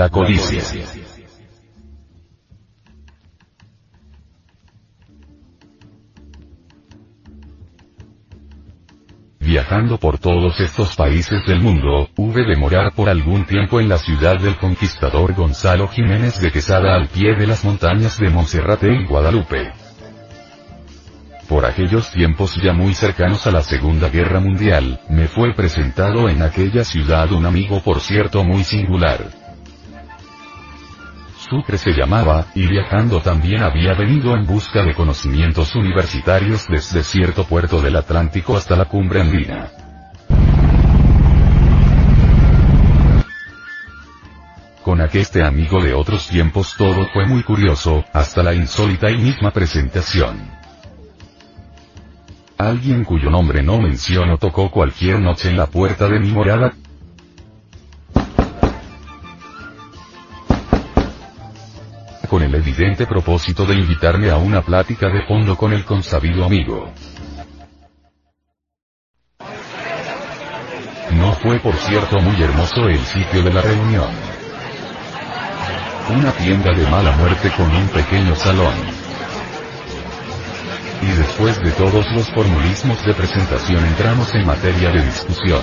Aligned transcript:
La 0.00 0.08
codicia. 0.08 0.62
Viajando 9.40 9.98
por 9.98 10.18
todos 10.18 10.58
estos 10.58 10.96
países 10.96 11.44
del 11.46 11.60
mundo, 11.60 12.08
hube 12.16 12.46
de 12.46 12.56
morar 12.56 12.94
por 12.94 13.10
algún 13.10 13.44
tiempo 13.44 13.78
en 13.78 13.90
la 13.90 13.98
ciudad 13.98 14.40
del 14.40 14.56
conquistador 14.56 15.34
Gonzalo 15.34 15.86
Jiménez 15.88 16.40
de 16.40 16.50
Quesada 16.50 16.94
al 16.94 17.08
pie 17.08 17.34
de 17.34 17.46
las 17.46 17.62
montañas 17.62 18.18
de 18.18 18.30
Monserrate 18.30 18.90
y 18.90 19.04
Guadalupe. 19.04 19.70
Por 21.46 21.66
aquellos 21.66 22.10
tiempos 22.10 22.56
ya 22.56 22.72
muy 22.72 22.94
cercanos 22.94 23.46
a 23.46 23.50
la 23.50 23.60
Segunda 23.60 24.08
Guerra 24.08 24.40
Mundial, 24.40 24.98
me 25.10 25.28
fue 25.28 25.52
presentado 25.52 26.30
en 26.30 26.40
aquella 26.40 26.84
ciudad 26.84 27.30
un 27.32 27.44
amigo 27.44 27.82
por 27.82 28.00
cierto 28.00 28.42
muy 28.44 28.64
singular. 28.64 29.49
Sucre 31.50 31.78
se 31.78 31.90
llamaba, 31.90 32.46
y 32.54 32.64
viajando 32.68 33.20
también 33.20 33.64
había 33.64 33.92
venido 33.94 34.36
en 34.36 34.46
busca 34.46 34.84
de 34.84 34.94
conocimientos 34.94 35.74
universitarios 35.74 36.68
desde 36.68 37.02
cierto 37.02 37.42
puerto 37.42 37.82
del 37.82 37.96
Atlántico 37.96 38.56
hasta 38.56 38.76
la 38.76 38.84
cumbre 38.84 39.20
andina. 39.20 39.68
Con 44.84 45.00
aqueste 45.00 45.42
amigo 45.42 45.82
de 45.82 45.92
otros 45.92 46.28
tiempos 46.28 46.76
todo 46.78 47.08
fue 47.12 47.26
muy 47.26 47.42
curioso, 47.42 48.04
hasta 48.12 48.44
la 48.44 48.54
insólita 48.54 49.10
y 49.10 49.16
misma 49.16 49.50
presentación. 49.50 50.52
Alguien 52.58 53.02
cuyo 53.02 53.28
nombre 53.28 53.60
no 53.64 53.80
menciono 53.80 54.38
tocó 54.38 54.70
cualquier 54.70 55.18
noche 55.18 55.50
en 55.50 55.56
la 55.56 55.66
puerta 55.66 56.08
de 56.08 56.20
mi 56.20 56.30
morada, 56.30 56.74
con 62.30 62.42
el 62.44 62.54
evidente 62.54 63.08
propósito 63.08 63.66
de 63.66 63.74
invitarme 63.74 64.30
a 64.30 64.36
una 64.36 64.62
plática 64.62 65.08
de 65.08 65.26
fondo 65.26 65.56
con 65.56 65.72
el 65.72 65.84
consabido 65.84 66.44
amigo. 66.44 66.88
No 71.10 71.32
fue 71.32 71.58
por 71.58 71.74
cierto 71.74 72.20
muy 72.20 72.40
hermoso 72.40 72.86
el 72.88 73.00
sitio 73.00 73.42
de 73.42 73.52
la 73.52 73.62
reunión. 73.62 74.10
Una 76.16 76.30
tienda 76.30 76.72
de 76.72 76.86
mala 76.86 77.10
muerte 77.16 77.50
con 77.56 77.68
un 77.74 77.88
pequeño 77.88 78.36
salón. 78.36 78.74
Y 81.02 81.06
después 81.06 81.60
de 81.60 81.72
todos 81.72 82.06
los 82.12 82.30
formulismos 82.30 83.04
de 83.04 83.12
presentación 83.12 83.84
entramos 83.84 84.32
en 84.36 84.46
materia 84.46 84.90
de 84.90 85.04
discusión 85.04 85.62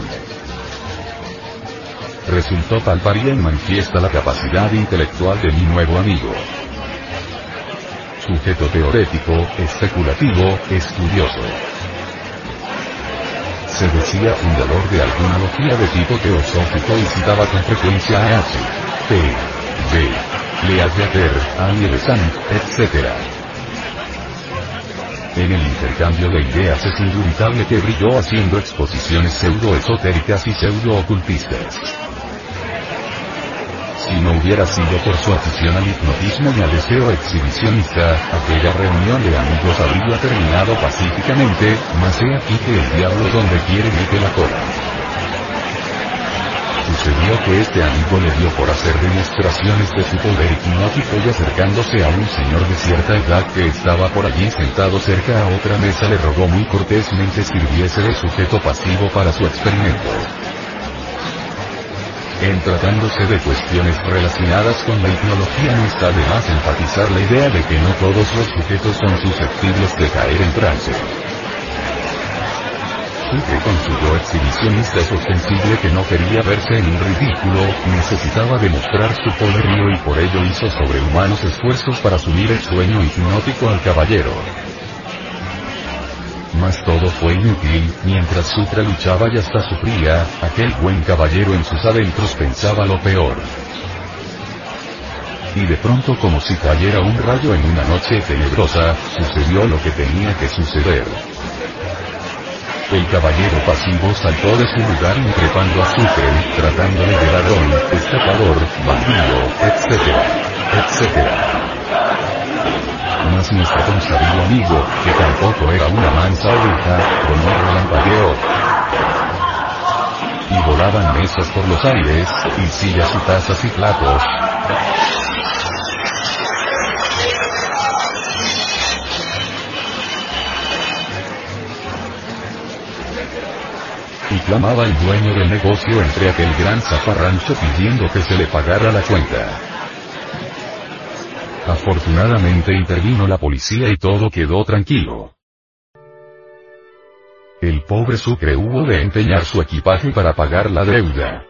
resultó 2.27 2.79
palpar 2.81 3.17
y 3.17 3.29
en 3.29 3.41
manifiesta 3.41 3.99
la 3.99 4.09
capacidad 4.09 4.71
intelectual 4.71 5.39
de 5.41 5.51
mi 5.51 5.61
nuevo 5.63 5.97
amigo. 5.97 6.33
Sujeto 8.25 8.65
teorético, 8.67 9.33
especulativo, 9.57 10.59
estudioso. 10.69 11.41
Se 13.67 13.87
decía 13.89 14.33
fundador 14.33 14.89
de 14.89 15.01
alguna 15.01 15.37
logia 15.37 15.77
de 15.77 15.87
tipo 15.87 16.15
teosófico 16.17 16.97
y 16.97 17.03
citaba 17.03 17.45
con 17.45 17.63
frecuencia 17.63 18.17
a 18.19 18.39
H. 18.39 18.57
P. 19.07 19.15
B. 19.93 20.09
Leayater, 20.67 21.31
San, 21.99 22.19
etc. 22.51 23.05
En 25.35 25.51
el 25.51 25.61
intercambio 25.61 26.29
de 26.29 26.41
ideas 26.41 26.83
es 26.83 26.99
indubitable 26.99 27.65
que 27.67 27.77
brilló 27.77 28.17
haciendo 28.17 28.57
exposiciones 28.57 29.33
pseudo-esotéricas 29.33 30.47
y 30.47 30.51
pseudo-ocultistas. 30.53 32.06
Si 34.07 34.15
no 34.21 34.31
hubiera 34.39 34.65
sido 34.65 34.97
por 35.03 35.17
su 35.17 35.33
afición 35.33 35.75
al 35.75 35.85
hipnotismo 35.85 36.53
y 36.57 36.61
al 36.61 36.71
deseo 36.71 37.11
exhibicionista, 37.11 38.15
aquella 38.31 38.71
reunión 38.71 39.21
de 39.21 39.37
amigos 39.37 39.79
habría 39.79 40.17
terminado 40.17 40.73
pacíficamente, 40.75 41.75
mas 41.99 42.21
he 42.21 42.33
aquí 42.33 42.57
que 42.65 42.79
el 42.79 42.97
diablo 42.97 43.27
donde 43.29 43.57
quiere 43.67 43.91
mete 43.91 44.19
la 44.21 44.31
cola. 44.31 44.87
Sucedió 46.87 47.43
que 47.43 47.61
este 47.61 47.83
amigo 47.83 48.19
le 48.21 48.31
dio 48.39 48.49
por 48.55 48.69
hacer 48.69 48.97
demostraciones 49.01 49.91
de 49.91 50.03
su 50.03 50.15
poder 50.17 50.51
hipnótico 50.53 51.17
y 51.25 51.29
acercándose 51.29 52.01
a 52.01 52.07
un 52.07 52.25
señor 52.29 52.65
de 52.65 52.75
cierta 52.75 53.17
edad 53.17 53.45
que 53.53 53.67
estaba 53.67 54.07
por 54.09 54.25
allí 54.25 54.49
sentado 54.49 54.97
cerca 54.99 55.43
a 55.43 55.47
otra 55.47 55.77
mesa 55.79 56.07
le 56.07 56.17
rogó 56.17 56.47
muy 56.47 56.65
cortésmente 56.65 57.43
sirviese 57.43 58.01
de 58.01 58.15
sujeto 58.15 58.61
pasivo 58.61 59.09
para 59.13 59.33
su 59.33 59.45
experimento. 59.45 60.36
En 62.41 62.61
tratándose 62.61 63.25
de 63.25 63.39
cuestiones 63.39 63.97
relacionadas 64.03 64.83
con 64.83 65.01
la 65.01 65.09
hipnología 65.09 65.75
no 65.75 65.85
está 65.85 66.11
de 66.11 66.21
más 66.29 66.47
enfatizar 66.47 67.09
la 67.11 67.19
idea 67.19 67.49
de 67.49 67.63
que 67.63 67.79
no 67.79 67.89
todos 67.99 68.35
los 68.35 68.47
sujetos 68.47 68.95
son 68.95 69.17
susceptibles 69.17 69.95
de 69.97 70.07
caer 70.09 70.41
en 70.41 70.53
trance. 70.53 70.91
Sucre 73.31 73.59
con 73.59 73.75
su 73.83 73.89
yo 73.89 74.15
exhibicionista 74.15 74.99
es 74.99 75.11
ostensible 75.11 75.77
que 75.81 75.89
no 75.89 76.07
quería 76.07 76.41
verse 76.43 76.77
en 76.77 76.85
un 76.85 76.99
ridículo, 76.99 77.59
necesitaba 77.87 78.57
demostrar 78.59 79.13
su 79.15 79.31
poderío 79.37 79.89
y 79.91 79.97
por 79.97 80.17
ello 80.19 80.45
hizo 80.45 80.69
sobrehumanos 80.69 81.43
esfuerzos 81.43 81.99
para 81.99 82.19
subir 82.19 82.51
el 82.51 82.59
sueño 82.59 83.03
hipnótico 83.03 83.67
al 83.67 83.81
caballero. 83.81 84.31
Mas 86.59 86.83
todo 86.83 87.07
fue 87.11 87.33
inútil, 87.33 87.93
mientras 88.03 88.47
Sutra 88.47 88.81
luchaba 88.81 89.29
y 89.31 89.37
hasta 89.37 89.61
sufría, 89.69 90.25
aquel 90.41 90.73
buen 90.81 91.01
caballero 91.03 91.53
en 91.53 91.63
sus 91.63 91.83
adentros 91.85 92.33
pensaba 92.33 92.85
lo 92.85 92.99
peor. 93.01 93.37
Y 95.55 95.65
de 95.65 95.77
pronto 95.77 96.15
como 96.19 96.41
si 96.41 96.55
cayera 96.55 96.99
un 97.01 97.17
rayo 97.17 97.53
en 97.53 97.63
una 97.63 97.83
noche 97.83 98.21
tenebrosa, 98.21 98.95
sucedió 99.17 99.65
lo 99.65 99.81
que 99.81 99.91
tenía 99.91 100.33
que 100.37 100.47
suceder. 100.47 101.05
El 102.91 103.05
caballero 103.07 103.57
pasivo 103.65 104.13
saltó 104.15 104.57
de 104.57 104.65
su 104.67 104.79
lugar 104.79 105.17
increpando 105.17 105.81
a 105.81 105.85
Sucre, 105.85 106.29
tratándole 106.55 107.11
de 107.11 107.31
ladrón, 107.31 107.73
escapador, 107.91 108.57
bandido, 108.85 109.43
etc. 109.61 110.07
etc 110.73 111.76
más 113.29 113.51
nuestro 113.51 113.85
consabido 113.85 114.43
amigo, 114.43 114.83
que 115.03 115.11
tampoco 115.11 115.71
era 115.71 115.87
una 115.87 116.11
mansa 116.11 116.47
oveja, 116.49 116.97
con 117.27 117.39
un 117.39 117.67
relampagueo. 117.67 118.35
Y 120.49 120.69
volaban 120.69 121.21
mesas 121.21 121.47
por 121.47 121.67
los 121.67 121.83
aires, 121.85 122.27
y 122.57 122.67
sillas 122.67 123.09
y 123.13 123.17
tazas 123.19 123.65
y 123.65 123.67
platos. 123.69 124.23
Y 134.29 134.39
clamaba 134.39 134.83
el 134.83 134.97
dueño 134.99 135.33
del 135.33 135.49
negocio 135.49 136.01
entre 136.01 136.29
aquel 136.29 136.53
gran 136.55 136.81
zafarrancho 136.81 137.55
pidiendo 137.55 138.09
que 138.11 138.21
se 138.21 138.35
le 138.35 138.45
pagara 138.47 138.91
la 138.91 139.01
cuenta. 139.01 139.76
Afortunadamente 141.67 142.73
intervino 142.73 143.27
la 143.27 143.37
policía 143.37 143.89
y 143.89 143.97
todo 143.97 144.29
quedó 144.29 144.63
tranquilo. 144.63 145.33
El 147.59 147.83
pobre 147.83 148.15
Sucre 148.17 148.55
hubo 148.55 148.85
de 148.85 149.01
empeñar 149.01 149.43
su 149.43 149.61
equipaje 149.61 150.11
para 150.11 150.33
pagar 150.33 150.71
la 150.71 150.85
deuda. 150.85 151.46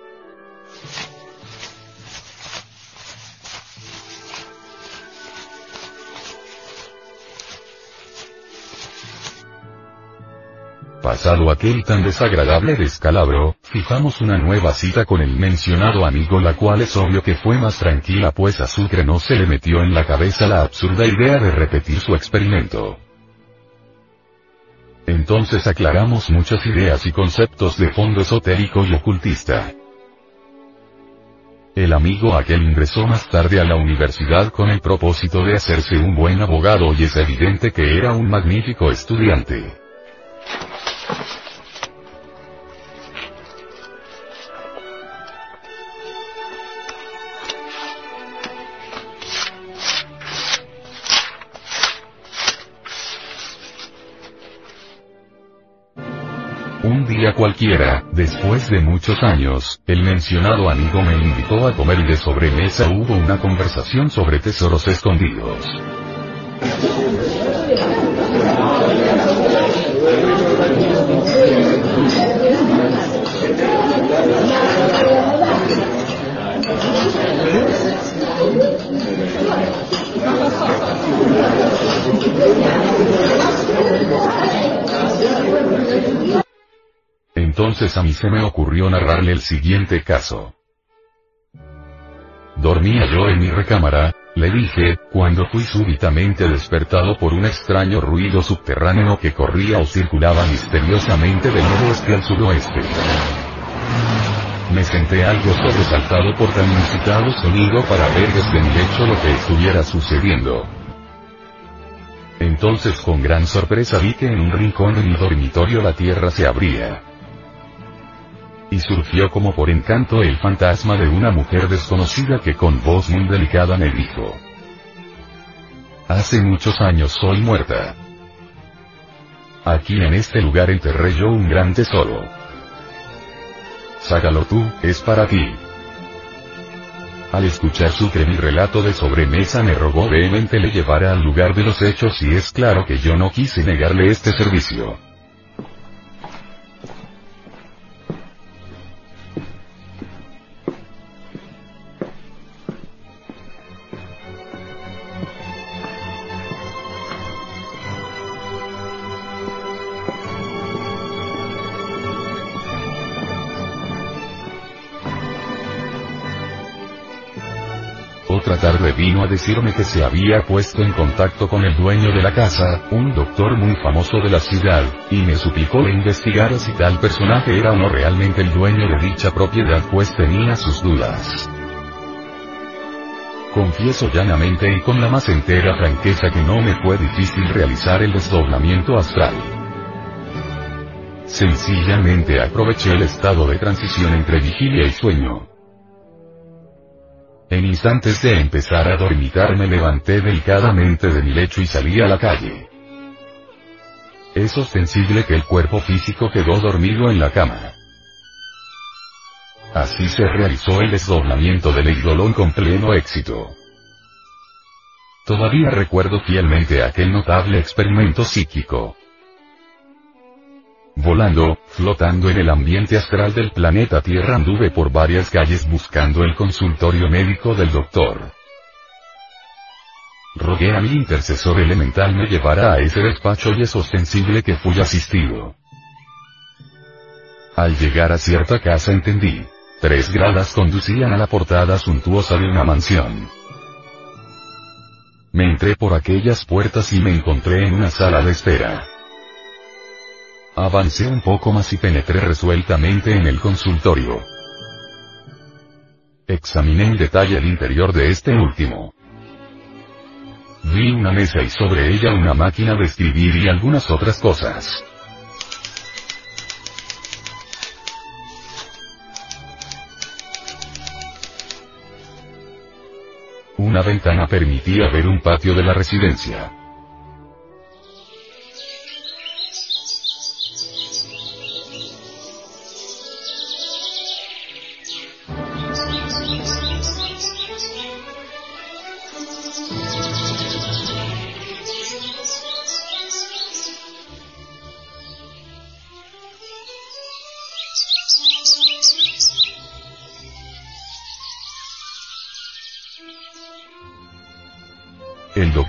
Pasado 11.07 11.50
aquel 11.50 11.86
tan 11.86 12.04
desagradable 12.04 12.75
descalabro, 12.75 13.56
fijamos 13.62 14.19
una 14.19 14.38
nueva 14.38 14.74
cita 14.74 15.06
con 15.06 15.21
el 15.21 15.38
mencionado 15.38 16.06
amigo 16.06 16.42
la 16.42 16.56
cual 16.56 16.81
es 16.81 16.98
obvio 16.98 17.24
que 17.24 17.36
fue 17.36 17.57
más 17.57 17.80
tranquila 17.80 18.33
pues 18.33 18.59
a 18.59 18.68
Sucre 18.68 19.06
no 19.06 19.18
se 19.18 19.36
le 19.36 19.45
metió 19.45 19.81
en 19.83 19.94
la 19.94 20.06
cabeza 20.06 20.48
la 20.48 20.63
absurda 20.63 21.06
idea 21.06 21.38
de 21.38 21.51
repetir 21.51 22.01
su 22.01 22.13
experimento. 22.13 22.98
Entonces 25.06 25.65
aclaramos 25.65 26.30
muchas 26.30 26.65
ideas 26.65 27.06
y 27.06 27.13
conceptos 27.13 27.77
de 27.77 27.89
fondo 27.94 28.19
esotérico 28.19 28.83
y 28.83 28.94
ocultista. 28.94 29.71
El 31.74 31.94
amigo 31.94 32.36
aquel 32.36 32.63
ingresó 32.63 33.07
más 33.07 33.30
tarde 33.30 33.62
a 33.62 33.63
la 33.63 33.77
universidad 33.77 34.51
con 34.51 34.69
el 34.69 34.81
propósito 34.81 35.42
de 35.45 35.53
hacerse 35.53 35.95
un 35.95 36.18
buen 36.18 36.42
abogado 36.42 36.94
y 36.94 37.06
es 37.06 37.15
evidente 37.15 37.71
que 37.71 37.98
era 37.98 38.12
un 38.12 38.30
magnífico 38.30 38.92
estudiante. 38.92 39.88
Un 56.83 57.06
día 57.06 57.33
cualquiera, 57.33 58.03
después 58.13 58.69
de 58.69 58.80
muchos 58.81 59.21
años, 59.21 59.81
el 59.88 60.03
mencionado 60.03 60.69
amigo 60.69 61.01
me 61.01 61.15
invitó 61.15 61.68
a 61.68 61.74
comer 61.74 62.00
y 62.00 62.07
de 62.07 62.18
sobremesa 62.18 62.89
hubo 62.89 63.13
una 63.13 63.39
conversación 63.39 64.10
sobre 64.10 64.39
tesoros 64.39 64.88
escondidos. 64.88 65.65
Entonces 87.36 87.98
a 87.98 88.03
mí 88.03 88.13
se 88.13 88.30
me 88.30 88.44
ocurrió 88.44 88.89
narrarle 88.89 89.31
el 89.31 89.42
siguiente 89.42 90.03
caso. 90.03 90.56
Dormía 92.62 93.06
yo 93.06 93.30
en 93.30 93.39
mi 93.39 93.51
recámara, 93.51 94.13
le 94.36 94.50
dije, 94.50 94.98
cuando 95.12 95.45
fui 95.45 95.62
súbitamente 95.62 96.48
despertado 96.50 97.15
por 97.18 97.33
un 97.33 97.45
extraño 97.45 98.01
ruido 98.01 98.42
subterráneo 98.42 99.19
que 99.19 99.31
corría 99.31 99.77
o 99.77 99.86
circulaba 99.86 100.44
misteriosamente 100.48 101.51
del 101.51 101.63
noroeste 101.63 102.15
al 102.15 102.24
suroeste. 102.24 102.81
Me 104.74 104.83
senté 104.83 105.24
algo 105.24 105.54
sobresaltado 105.54 106.33
por 106.36 106.50
tan 106.50 106.65
inusitado 106.65 107.31
sonido 107.42 107.83
para 107.83 108.07
ver 108.09 108.33
desde 108.33 108.60
mi 108.60 108.69
lecho 108.69 109.06
lo 109.06 109.21
que 109.21 109.31
estuviera 109.31 109.83
sucediendo. 109.83 110.65
Entonces 112.39 113.00
con 113.01 113.21
gran 113.21 113.45
sorpresa 113.45 114.00
vi 114.00 114.13
que 114.13 114.27
en 114.27 114.39
un 114.39 114.51
rincón 114.51 114.95
de 114.95 115.03
mi 115.03 115.15
dormitorio 115.15 115.81
la 115.81 115.94
tierra 115.94 116.31
se 116.31 116.48
abría 116.48 117.06
y 118.69 118.80
surgió 118.80 119.30
como 119.30 119.56
por 119.56 119.69
encanto 119.69 120.22
el 120.22 120.38
fantasma 120.38 120.98
de 120.98 121.08
una 121.08 121.31
mujer 121.31 121.68
desconocida 121.68 122.40
que 122.40 122.56
con 122.56 122.81
voz 122.84 123.10
muy 123.10 123.28
delicada 123.28 123.78
me 123.78 123.90
dijo. 123.92 124.36
Hace 126.08 126.42
muchos 126.42 126.80
años 126.80 127.12
soy 127.12 127.42
muerta. 127.42 127.96
Aquí 129.66 129.96
en 129.96 130.14
este 130.14 130.42
lugar 130.42 130.69
enterré 130.69 131.14
yo 131.14 131.28
un 131.28 131.50
gran 131.50 131.74
tesoro. 131.74 132.24
Sácalo 134.00 134.46
tú, 134.46 134.64
es 134.81 135.02
para 135.02 135.28
ti. 135.28 135.46
Al 137.31 137.44
escuchar 137.44 137.90
su 137.90 138.10
mi 138.25 138.38
relato 138.38 138.81
de 138.81 138.94
sobremesa 138.94 139.62
me 139.62 139.74
rogó 139.74 140.08
vehemente 140.08 140.60
le 140.60 140.72
llevara 140.72 141.12
al 141.12 141.22
lugar 141.22 141.54
de 141.54 141.63
los 141.63 141.81
hechos 141.81 142.22
y 142.22 142.34
es 142.34 142.54
claro 142.54 142.86
que 142.86 142.98
yo 142.98 143.18
no 143.18 143.31
quise 143.31 143.63
negarle 143.66 144.08
este 144.08 144.31
servicio. 144.31 145.06
Tarde 168.77 168.91
vino 168.91 169.24
a 169.24 169.27
decirme 169.27 169.74
que 169.74 169.83
se 169.83 170.03
había 170.03 170.44
puesto 170.44 170.83
en 170.83 170.91
contacto 170.91 171.47
con 171.47 171.65
el 171.65 171.75
dueño 171.75 172.12
de 172.12 172.21
la 172.21 172.31
casa, 172.31 172.83
un 172.91 173.12
doctor 173.12 173.57
muy 173.57 173.75
famoso 173.81 174.18
de 174.18 174.29
la 174.29 174.39
ciudad, 174.39 174.83
y 175.09 175.24
me 175.24 175.35
suplicó 175.35 175.83
que 175.83 175.89
investigara 175.89 176.59
si 176.59 176.74
tal 176.74 177.00
personaje 177.00 177.57
era 177.57 177.71
o 177.71 177.75
no 177.75 177.89
realmente 177.89 178.41
el 178.41 178.53
dueño 178.53 178.88
de 178.88 179.07
dicha 179.07 179.31
propiedad 179.31 179.81
pues 179.89 180.15
tenía 180.15 180.56
sus 180.56 180.83
dudas. 180.83 181.50
Confieso 183.51 184.12
llanamente 184.13 184.71
y 184.71 184.81
con 184.81 185.01
la 185.01 185.07
más 185.07 185.27
entera 185.27 185.75
franqueza 185.75 186.29
que 186.31 186.44
no 186.44 186.62
me 186.62 186.75
fue 186.83 187.00
difícil 187.00 187.50
realizar 187.50 188.03
el 188.03 188.13
desdoblamiento 188.13 188.95
astral. 188.95 189.33
Sencillamente 191.25 192.39
aproveché 192.39 192.91
el 192.91 193.01
estado 193.01 193.47
de 193.47 193.57
transición 193.57 194.13
entre 194.13 194.39
vigilia 194.39 194.85
y 194.85 194.91
sueño. 194.91 195.56
En 197.50 197.66
instantes 197.66 198.22
de 198.22 198.40
empezar 198.40 198.88
a 198.90 198.98
dormitar 198.98 199.58
me 199.58 199.68
levanté 199.68 200.20
delicadamente 200.20 201.08
de 201.08 201.24
mi 201.24 201.34
lecho 201.34 201.62
y 201.62 201.66
salí 201.66 202.02
a 202.02 202.08
la 202.08 202.20
calle. 202.20 202.70
Es 204.36 204.58
ostensible 204.58 205.24
que 205.24 205.36
el 205.36 205.44
cuerpo 205.46 205.80
físico 205.80 206.30
quedó 206.32 206.60
dormido 206.60 207.10
en 207.10 207.20
la 207.20 207.32
cama. 207.32 207.72
Así 209.74 210.10
se 210.10 210.27
realizó 210.27 210.82
el 210.82 210.92
desdoblamiento 210.92 211.72
del 211.72 211.88
eidolón 211.88 212.34
con 212.34 212.51
pleno 212.51 212.94
éxito. 212.94 213.50
Todavía 215.25 215.70
recuerdo 215.70 216.20
fielmente 216.22 216.84
aquel 216.84 217.12
notable 217.12 217.60
experimento 217.60 218.24
psíquico 218.24 218.98
volando, 220.98 221.58
flotando 221.70 222.30
en 222.30 222.38
el 222.38 222.50
ambiente 222.50 222.98
astral 222.98 223.34
del 223.34 223.51
planeta 223.51 224.01
Tierra 224.01 224.36
anduve 224.36 224.72
por 224.72 224.92
varias 224.92 225.30
calles 225.30 225.70
buscando 225.70 226.24
el 226.24 226.36
consultorio 226.36 227.08
médico 227.10 227.54
del 227.54 227.72
doctor. 227.72 228.32
Rogué 230.36 230.75
a 230.75 230.82
mi 230.82 230.89
intercesor 230.89 231.60
elemental 231.60 232.16
me 232.16 232.27
llevara 232.27 232.74
a 232.74 232.80
ese 232.80 233.00
despacho 233.00 233.51
y 233.54 233.63
es 233.63 233.75
ostensible 233.75 234.44
que 234.44 234.56
fui 234.56 234.80
asistido. 234.80 235.56
Al 237.56 237.75
llegar 237.77 238.12
a 238.12 238.18
cierta 238.18 238.60
casa 238.60 238.92
entendí. 238.92 239.46
Tres 239.80 240.12
gradas 240.12 240.54
conducían 240.54 241.13
a 241.13 241.18
la 241.18 241.27
portada 241.27 241.77
suntuosa 241.77 242.36
de 242.36 242.50
una 242.50 242.63
mansión. 242.63 243.30
Me 245.32 245.51
entré 245.51 245.75
por 245.75 245.94
aquellas 245.94 246.46
puertas 246.46 246.92
y 246.94 247.00
me 247.00 247.16
encontré 247.16 247.68
en 247.68 247.75
una 247.75 247.92
sala 247.92 248.24
de 248.24 248.32
espera. 248.32 248.97
Avancé 250.60 251.06
un 251.06 251.22
poco 251.22 251.54
más 251.54 251.72
y 251.72 251.78
penetré 251.78 252.20
resueltamente 252.20 253.16
en 253.16 253.28
el 253.28 253.40
consultorio. 253.40 254.24
Examiné 256.26 256.86
en 256.86 256.98
detalle 256.98 257.38
el 257.38 257.46
interior 257.46 257.94
de 257.94 258.10
este 258.10 258.34
último. 258.34 258.92
Vi 260.64 260.94
una 260.94 261.12
mesa 261.12 261.44
y 261.44 261.52
sobre 261.52 261.94
ella 261.94 262.12
una 262.12 262.34
máquina 262.34 262.74
de 262.74 262.86
escribir 262.86 263.36
y 263.36 263.48
algunas 263.48 263.92
otras 263.92 264.20
cosas. 264.20 264.84
Una 273.58 273.84
ventana 273.84 274.26
permitía 274.26 274.90
ver 274.90 275.08
un 275.08 275.22
patio 275.22 275.54
de 275.54 275.62
la 275.62 275.76
residencia. 275.76 276.66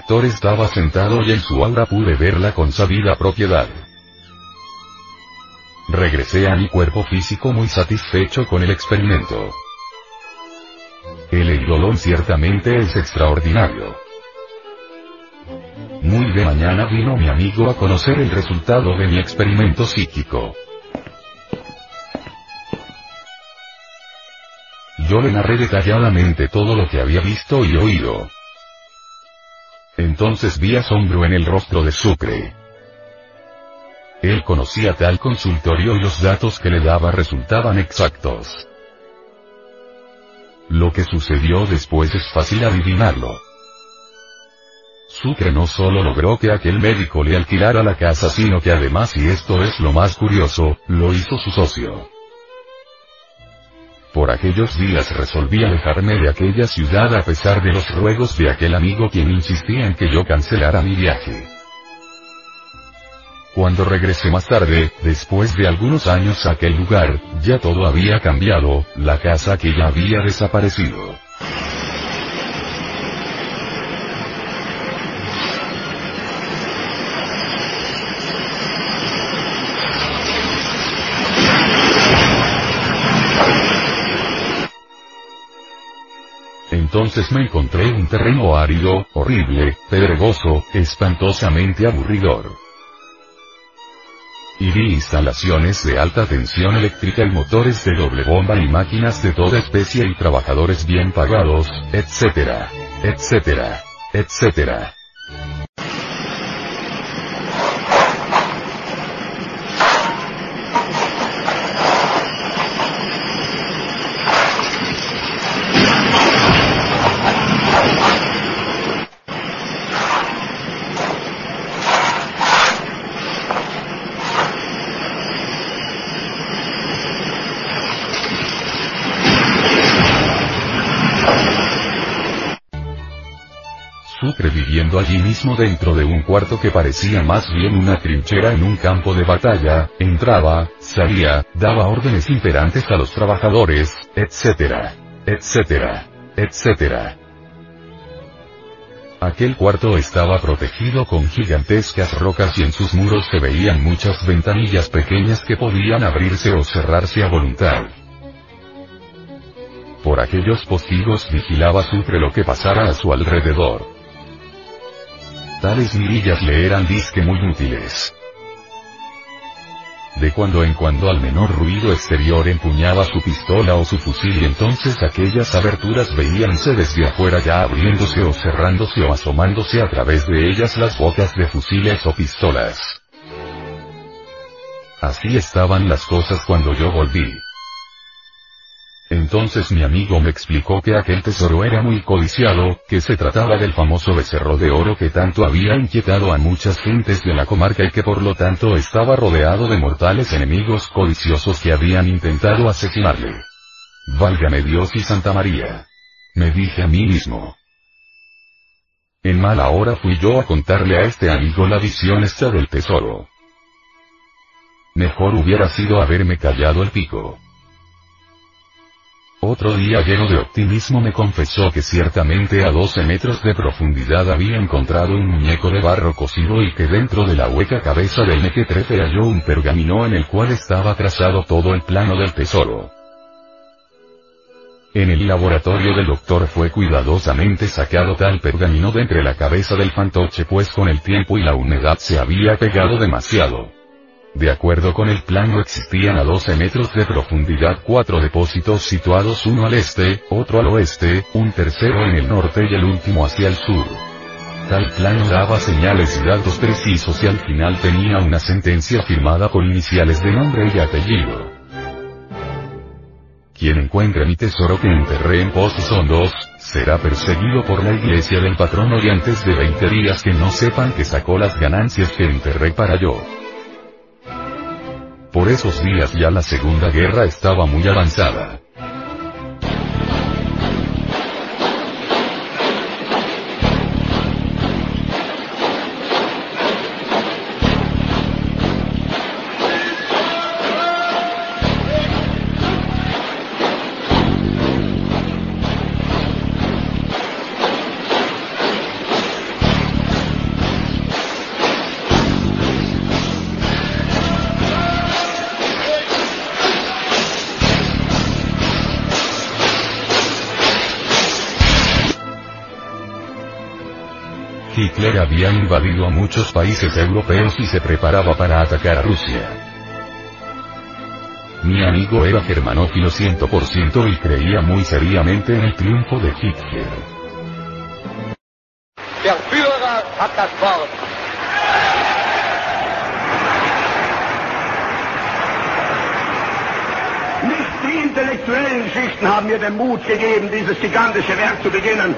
Doctor 0.08 0.24
estaba 0.24 0.68
sentado 0.68 1.22
y 1.22 1.32
en 1.32 1.40
su 1.40 1.62
aura 1.62 1.84
pude 1.84 2.16
ver 2.16 2.40
la 2.40 2.54
consabida 2.54 3.16
propiedad. 3.16 3.68
Regresé 5.90 6.48
a 6.48 6.56
mi 6.56 6.66
cuerpo 6.70 7.04
físico 7.04 7.52
muy 7.52 7.68
satisfecho 7.68 8.46
con 8.46 8.62
el 8.62 8.70
experimento. 8.70 9.50
El 11.30 11.50
eidolon 11.50 11.98
ciertamente 11.98 12.74
es 12.76 12.96
extraordinario. 12.96 13.96
Muy 16.00 16.32
de 16.32 16.42
mañana 16.42 16.86
vino 16.86 17.14
mi 17.14 17.28
amigo 17.28 17.68
a 17.68 17.76
conocer 17.76 18.18
el 18.18 18.30
resultado 18.30 18.96
de 18.96 19.08
mi 19.08 19.18
experimento 19.18 19.84
psíquico. 19.84 20.54
Yo 25.06 25.20
le 25.20 25.32
narré 25.32 25.58
detalladamente 25.58 26.48
todo 26.48 26.74
lo 26.74 26.88
que 26.88 26.98
había 26.98 27.20
visto 27.20 27.62
y 27.62 27.76
oído. 27.76 28.30
Entonces 29.98 30.60
vi 30.60 30.76
asombro 30.76 31.24
en 31.24 31.32
el 31.32 31.44
rostro 31.44 31.82
de 31.82 31.90
Sucre. 31.90 32.54
Él 34.22 34.44
conocía 34.44 34.94
tal 34.94 35.18
consultorio 35.18 35.96
y 35.96 36.00
los 36.00 36.22
datos 36.22 36.60
que 36.60 36.70
le 36.70 36.78
daba 36.80 37.10
resultaban 37.10 37.80
exactos. 37.80 38.68
Lo 40.68 40.92
que 40.92 41.02
sucedió 41.02 41.66
después 41.66 42.14
es 42.14 42.30
fácil 42.32 42.64
adivinarlo. 42.64 43.40
Sucre 45.08 45.50
no 45.50 45.66
solo 45.66 46.04
logró 46.04 46.38
que 46.38 46.52
aquel 46.52 46.78
médico 46.78 47.24
le 47.24 47.34
alquilara 47.34 47.82
la 47.82 47.96
casa 47.96 48.30
sino 48.30 48.60
que 48.60 48.70
además 48.70 49.16
y 49.16 49.26
esto 49.26 49.64
es 49.64 49.80
lo 49.80 49.92
más 49.92 50.16
curioso, 50.16 50.78
lo 50.86 51.12
hizo 51.12 51.38
su 51.38 51.50
socio. 51.50 52.17
Por 54.12 54.30
aquellos 54.30 54.76
días 54.78 55.14
resolví 55.14 55.62
alejarme 55.62 56.14
de 56.14 56.30
aquella 56.30 56.66
ciudad 56.66 57.14
a 57.14 57.22
pesar 57.22 57.62
de 57.62 57.72
los 57.72 57.88
ruegos 57.94 58.36
de 58.38 58.50
aquel 58.50 58.74
amigo 58.74 59.08
quien 59.10 59.30
insistía 59.30 59.86
en 59.86 59.94
que 59.94 60.10
yo 60.10 60.24
cancelara 60.24 60.80
mi 60.80 60.96
viaje. 60.96 61.46
Cuando 63.54 63.84
regresé 63.84 64.30
más 64.30 64.46
tarde, 64.46 64.92
después 65.02 65.54
de 65.56 65.66
algunos 65.66 66.06
años 66.06 66.46
a 66.46 66.52
aquel 66.52 66.76
lugar, 66.76 67.20
ya 67.42 67.58
todo 67.58 67.86
había 67.86 68.20
cambiado, 68.20 68.86
la 68.96 69.18
casa 69.18 69.58
que 69.58 69.76
ya 69.76 69.88
había 69.88 70.20
desaparecido. 70.20 71.14
Entonces 86.98 87.30
me 87.30 87.44
encontré 87.44 87.92
un 87.92 88.08
terreno 88.08 88.56
árido, 88.56 89.06
horrible, 89.12 89.76
pedregoso, 89.88 90.64
espantosamente 90.74 91.86
aburridor. 91.86 92.50
Y 94.58 94.72
vi 94.72 94.94
instalaciones 94.94 95.84
de 95.84 95.96
alta 95.96 96.26
tensión 96.26 96.74
eléctrica 96.74 97.22
y 97.22 97.30
motores 97.30 97.84
de 97.84 97.94
doble 97.94 98.24
bomba 98.24 98.56
y 98.56 98.66
máquinas 98.66 99.22
de 99.22 99.32
toda 99.32 99.60
especie 99.60 100.08
y 100.08 100.16
trabajadores 100.16 100.86
bien 100.86 101.12
pagados, 101.12 101.70
etcétera, 101.92 102.68
etcétera, 103.04 103.80
etcétera. 104.12 104.97
Mismo 135.22 135.56
dentro 135.56 135.94
de 135.94 136.04
un 136.04 136.22
cuarto 136.22 136.60
que 136.60 136.70
parecía 136.70 137.22
más 137.22 137.46
bien 137.52 137.76
una 137.76 137.96
trinchera 137.98 138.52
en 138.52 138.62
un 138.62 138.76
campo 138.76 139.14
de 139.14 139.24
batalla, 139.24 139.90
entraba, 139.98 140.68
salía, 140.78 141.44
daba 141.54 141.88
órdenes 141.88 142.28
imperantes 142.30 142.84
a 142.88 142.96
los 142.96 143.10
trabajadores, 143.10 143.94
etcétera, 144.14 144.94
etcétera, 145.26 146.06
etcétera. 146.36 147.16
Aquel 149.20 149.56
cuarto 149.56 149.98
estaba 149.98 150.38
protegido 150.40 151.04
con 151.04 151.26
gigantescas 151.28 152.16
rocas 152.20 152.56
y 152.56 152.62
en 152.62 152.72
sus 152.72 152.94
muros 152.94 153.26
se 153.30 153.40
veían 153.40 153.82
muchas 153.82 154.24
ventanillas 154.24 154.88
pequeñas 154.88 155.42
que 155.42 155.56
podían 155.56 156.04
abrirse 156.04 156.52
o 156.52 156.62
cerrarse 156.62 157.24
a 157.24 157.28
voluntad. 157.28 157.86
Por 160.04 160.20
aquellos 160.20 160.64
postigos 160.66 161.28
vigilaba 161.32 161.82
Sucre 161.82 162.20
lo 162.20 162.32
que 162.32 162.44
pasara 162.44 162.88
a 162.88 162.94
su 162.94 163.12
alrededor. 163.12 163.97
Tales 165.60 165.92
mirillas 165.96 166.40
le 166.42 166.66
eran 166.66 166.86
disque 166.86 167.20
muy 167.20 167.38
útiles. 167.50 168.14
De 170.20 170.30
cuando 170.32 170.62
en 170.62 170.74
cuando 170.74 171.10
al 171.10 171.20
menor 171.20 171.50
ruido 171.50 171.92
exterior 171.92 172.46
empuñaba 172.46 173.04
su 173.04 173.20
pistola 173.20 173.74
o 173.74 173.84
su 173.84 173.98
fusil 173.98 174.40
y 174.40 174.44
entonces 174.44 174.96
aquellas 175.02 175.54
aberturas 175.56 176.14
veíanse 176.14 176.74
desde 176.74 177.06
afuera 177.06 177.40
ya 177.40 177.62
abriéndose 177.62 178.22
o 178.22 178.32
cerrándose 178.32 179.02
o 179.02 179.12
asomándose 179.12 179.80
a 179.80 179.88
través 179.90 180.26
de 180.28 180.48
ellas 180.48 180.76
las 180.76 180.96
bocas 180.96 181.34
de 181.34 181.48
fusiles 181.48 182.06
o 182.06 182.12
pistolas. 182.12 182.78
Así 185.00 185.36
estaban 185.36 185.88
las 185.88 186.04
cosas 186.06 186.44
cuando 186.46 186.72
yo 186.72 186.92
volví. 186.92 187.40
Entonces 189.10 189.72
mi 189.72 189.82
amigo 189.82 190.20
me 190.20 190.28
explicó 190.28 190.82
que 190.82 190.94
aquel 190.94 191.22
tesoro 191.22 191.64
era 191.64 191.82
muy 191.82 192.02
codiciado, 192.02 192.78
que 192.86 193.00
se 193.00 193.16
trataba 193.16 193.56
del 193.56 193.72
famoso 193.72 194.14
becerro 194.14 194.58
de 194.58 194.70
oro 194.70 194.96
que 194.96 195.08
tanto 195.08 195.46
había 195.46 195.76
inquietado 195.76 196.32
a 196.32 196.36
muchas 196.36 196.78
gentes 196.78 197.22
de 197.22 197.32
la 197.32 197.46
comarca 197.46 197.84
y 197.84 197.90
que 197.90 198.02
por 198.02 198.20
lo 198.22 198.34
tanto 198.34 198.76
estaba 198.76 199.16
rodeado 199.16 199.66
de 199.68 199.78
mortales 199.78 200.32
enemigos 200.34 200.88
codiciosos 200.88 201.60
que 201.60 201.72
habían 201.72 202.06
intentado 202.06 202.68
asesinarle. 202.68 203.42
Válgame 204.18 204.62
Dios 204.62 204.90
y 204.94 205.00
Santa 205.00 205.32
María. 205.32 205.86
Me 206.34 206.50
dije 206.50 206.82
a 206.82 206.86
mí 206.86 207.06
mismo. 207.06 207.56
En 209.22 209.40
mala 209.40 209.70
hora 209.70 209.96
fui 209.96 210.18
yo 210.18 210.38
a 210.38 210.44
contarle 210.44 210.98
a 210.98 211.02
este 211.02 211.30
amigo 211.30 211.66
la 211.66 211.78
visión 211.78 212.22
esta 212.22 212.50
del 212.50 212.68
tesoro. 212.68 213.26
Mejor 214.94 215.34
hubiera 215.34 215.68
sido 215.68 216.00
haberme 216.02 216.36
callado 216.36 216.82
el 216.82 216.90
pico. 216.90 217.38
Otro 219.40 219.76
día 219.76 220.00
lleno 220.00 220.28
de 220.28 220.36
optimismo 220.36 221.00
me 221.00 221.12
confesó 221.12 221.70
que 221.70 221.80
ciertamente 221.80 222.64
a 222.64 222.72
12 222.72 223.04
metros 223.04 223.40
de 223.44 223.54
profundidad 223.54 224.32
había 224.32 224.56
encontrado 224.56 225.14
un 225.14 225.28
muñeco 225.28 225.70
de 225.70 225.80
barro 225.80 226.12
cocido 226.12 226.60
y 226.60 226.74
que 226.74 226.88
dentro 226.88 227.24
de 227.24 227.36
la 227.36 227.48
hueca 227.48 227.80
cabeza 227.80 228.22
del 228.22 228.42
mequetrefe 228.42 229.00
halló 229.00 229.26
un 229.26 229.42
pergamino 229.42 230.04
en 230.06 230.14
el 230.14 230.26
cual 230.26 230.50
estaba 230.50 230.92
trazado 230.96 231.44
todo 231.44 231.72
el 231.72 231.82
plano 231.82 232.16
del 232.16 232.34
tesoro. 232.34 232.90
En 234.92 235.08
el 235.08 235.28
laboratorio 235.28 235.94
del 235.94 236.06
doctor 236.06 236.48
fue 236.48 236.70
cuidadosamente 236.72 237.68
sacado 237.68 238.16
tal 238.16 238.40
pergamino 238.40 238.90
de 238.90 239.02
entre 239.02 239.22
la 239.22 239.36
cabeza 239.36 239.76
del 239.76 239.92
fantoche 239.92 240.46
pues 240.46 240.68
con 240.70 240.88
el 240.88 241.00
tiempo 241.00 241.38
y 241.38 241.44
la 241.44 241.54
humedad 241.54 241.98
se 241.98 242.18
había 242.18 242.56
pegado 242.56 242.98
demasiado. 242.98 243.70
De 244.34 244.50
acuerdo 244.50 244.94
con 244.94 245.08
el 245.08 245.22
plano 245.22 245.60
existían 245.60 246.18
a 246.18 246.22
12 246.22 246.56
metros 246.56 246.92
de 246.94 247.06
profundidad 247.06 247.80
cuatro 247.82 248.20
depósitos 248.20 248.82
situados 248.82 249.46
uno 249.46 249.66
al 249.66 249.74
este, 249.74 250.22
otro 250.30 250.60
al 250.60 250.66
oeste, 250.68 251.24
un 251.34 251.50
tercero 251.52 252.04
en 252.04 252.16
el 252.16 252.28
norte 252.28 252.62
y 252.70 252.74
el 252.74 252.84
último 252.84 253.24
hacia 253.24 253.48
el 253.48 253.54
sur. 253.54 253.86
Tal 254.68 254.92
plano 254.96 255.26
daba 255.28 255.58
señales 255.58 256.20
y 256.22 256.26
datos 256.26 256.58
precisos 256.58 257.22
y 257.22 257.26
al 257.26 257.38
final 257.38 257.78
tenía 257.80 258.18
una 258.18 258.38
sentencia 258.38 259.02
firmada 259.02 259.48
con 259.48 259.64
iniciales 259.64 260.22
de 260.22 260.30
nombre 260.30 260.70
y 260.74 260.78
apellido. 260.78 261.50
Quien 263.58 263.78
encuentre 263.78 264.24
mi 264.24 264.36
tesoro 264.36 264.78
que 264.78 264.88
enterré 264.88 265.40
en 265.40 265.50
pozos 265.50 265.90
hondos, 265.90 266.32
será 266.58 266.98
perseguido 266.98 267.64
por 267.64 267.82
la 267.82 267.92
iglesia 267.92 268.40
del 268.40 268.56
patrono 268.56 269.02
y 269.02 269.08
antes 269.08 269.44
de 269.44 269.54
20 269.54 269.88
días 269.88 270.22
que 270.22 270.32
no 270.32 270.50
sepan 270.50 270.92
que 270.92 271.04
sacó 271.04 271.38
las 271.38 271.58
ganancias 271.58 272.12
que 272.12 272.24
enterré 272.24 272.70
para 272.70 273.00
yo. 273.00 273.20
Por 275.32 275.48
esos 275.48 275.82
días 275.82 276.12
ya 276.14 276.30
la 276.30 276.42
Segunda 276.42 276.88
Guerra 276.90 277.24
estaba 277.24 277.66
muy 277.66 277.86
avanzada. 277.86 278.60
Hitler 314.98 315.20
había 315.20 315.52
invadido 315.52 316.06
a 316.06 316.10
muchos 316.10 316.50
países 316.50 316.96
europeos 316.96 317.54
y 317.58 317.66
se 317.66 317.80
preparaba 317.80 318.36
para 318.36 318.60
atacar 318.60 318.98
a 318.98 319.02
Rusia. 319.02 319.48
Mi 321.62 321.84
amigo 321.84 322.24
era 322.24 322.40
germanófilo 322.40 323.08
100% 323.08 324.12
y 324.12 324.16
creía 324.16 324.60
muy 324.60 324.84
seriamente 324.84 325.54
en 325.54 325.66
el 325.66 325.74
triunfo 325.76 326.18
de 326.18 326.30
Hitler. 326.30 326.88
Der 329.22 329.36
Führer 329.50 330.02
hat 330.18 330.36
das 330.36 330.50
Wort. 330.60 330.90
Nicht 337.44 337.84
die 337.84 337.98
intellektuellen 338.02 338.90
Schichten 338.90 339.28
haben 339.28 339.46
mir 339.46 339.60
den 339.60 339.76
Mut 339.76 340.04
gegeben, 340.04 340.50
dieses 340.50 340.80
gigantische 340.80 341.36
Werk 341.38 341.62
zu 341.62 341.70
beginnen. 341.70 342.16